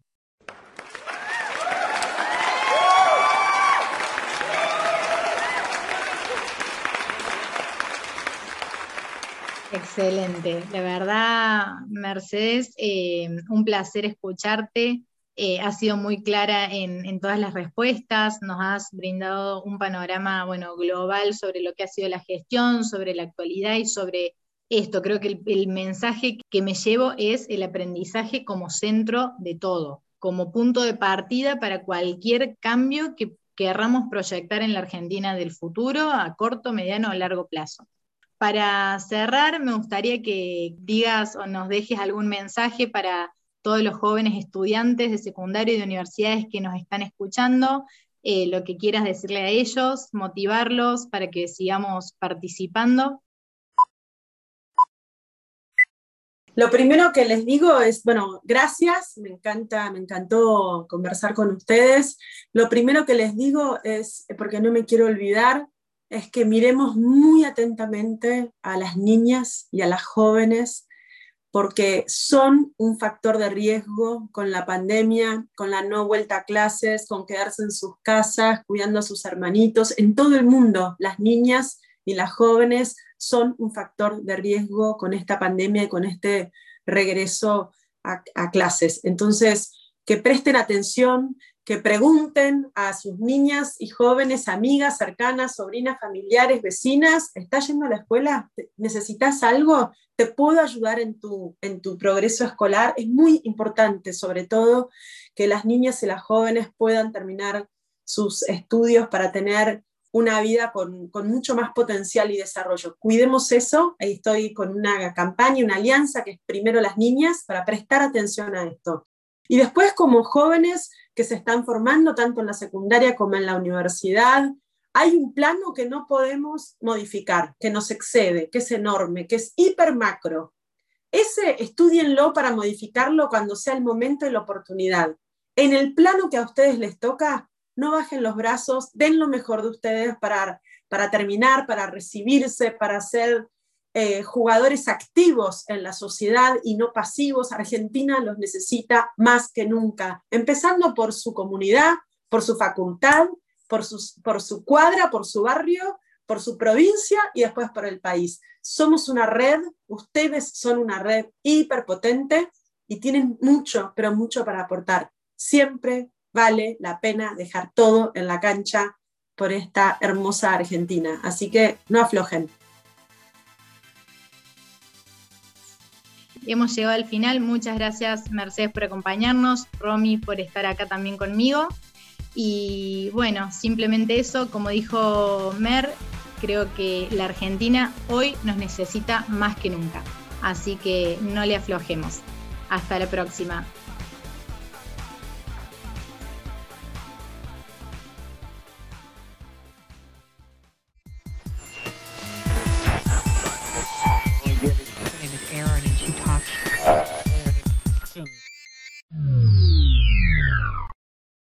[9.71, 15.03] Excelente, de verdad, Mercedes, eh, un placer escucharte.
[15.35, 20.75] Eh, has sido muy clara en, todas las respuestas, nos has brindado un panorama bueno,
[20.75, 24.35] global sobre lo que ha sido la gestión, sobre la actualidad y sobre
[24.69, 25.03] esto.
[25.03, 30.51] Creo que el mensaje que me llevo es el aprendizaje como centro de todo, como
[30.51, 36.35] punto de partida para cualquier cambio que querramos proyectar en la Argentina del futuro a
[36.35, 37.87] corto, mediano o largo plazo.
[38.39, 44.39] Para cerrar, me gustaría que digas o nos dejes algún mensaje para todos los jóvenes
[44.39, 47.83] estudiantes de secundario y de universidades que nos están escuchando,
[48.23, 53.21] eh, lo que quieras decirle a ellos, motivarlos para que sigamos participando.
[56.55, 62.17] Lo primero que les digo es, bueno, gracias, me encanta, me encantó conversar con ustedes.
[62.53, 65.67] Lo primero que les digo es, porque no me quiero olvidar,
[66.09, 70.87] es que miremos muy atentamente a las niñas y a las jóvenes
[71.51, 77.07] porque son un factor de riesgo con la pandemia, con la no vuelta a clases,
[77.07, 79.97] con quedarse en sus casas, cuidando a sus hermanitos.
[79.97, 85.13] En todo el mundo, las niñas y las jóvenes son un factor de riesgo con
[85.13, 86.51] esta pandemia y con este
[86.85, 87.71] regreso
[88.03, 89.01] a, clases.
[89.03, 89.73] Entonces,
[90.05, 91.37] que presten atención,
[91.69, 97.89] que pregunten a sus niñas y jóvenes, amigas, cercanas, sobrinas, familiares, vecinas, ¿estás yendo a
[97.89, 98.51] la escuela?
[98.75, 99.91] ¿Necesitas algo?
[100.15, 102.95] ¿Te puedo ayudar en tu, en tu progreso escolar?
[102.97, 104.89] Es muy importante, sobre todo,
[105.35, 107.69] que las niñas y las jóvenes puedan terminar
[108.03, 112.95] sus estudios para tener una vida con, con, mucho más potencial y desarrollo.
[112.97, 117.63] Cuidemos eso, ahí estoy con una campaña, una alianza que es primero las niñas para
[117.63, 119.05] prestar atención a esto.
[119.47, 120.89] Y después como jóvenes
[121.19, 124.53] que se están formando tanto en la secundaria como en la universidad,
[124.93, 129.51] hay un plano que no podemos modificar, que nos excede, que es enorme, que es
[129.57, 130.53] hiper macro.
[131.11, 135.13] Ese estudienlo para modificarlo cuando sea el momento y la oportunidad.
[135.57, 139.61] En el plano que a ustedes les toca, no bajen los brazos, den lo mejor
[139.61, 143.49] de ustedes para, para terminar, para recibirse, para ser
[143.93, 147.51] eh, jugadores activos en la sociedad y no pasivos.
[147.51, 151.95] Argentina los necesita más que nunca, empezando por su comunidad,
[152.29, 153.27] por su facultad,
[153.67, 153.83] por,
[154.23, 158.39] por su cuadra, por su barrio, por su provincia y después por el país.
[158.61, 162.51] Somos una red, ustedes son una red hiperpotente
[162.87, 165.11] y tienen mucho, pero mucho para aportar.
[165.35, 168.97] Siempre vale la pena dejar todo en la cancha
[169.35, 171.19] por esta hermosa Argentina.
[171.23, 172.49] Así que no aflojen.
[176.45, 177.39] Hemos llegado al final.
[177.39, 181.67] Muchas gracias Mercedes por acompañarnos, Romy por estar acá también conmigo.
[182.35, 185.89] Y bueno, simplemente eso, como dijo Mer,
[186.39, 190.03] creo que la Argentina hoy nos necesita más que nunca.
[190.41, 192.19] Así que no le aflojemos.
[192.69, 193.65] Hasta la próxima.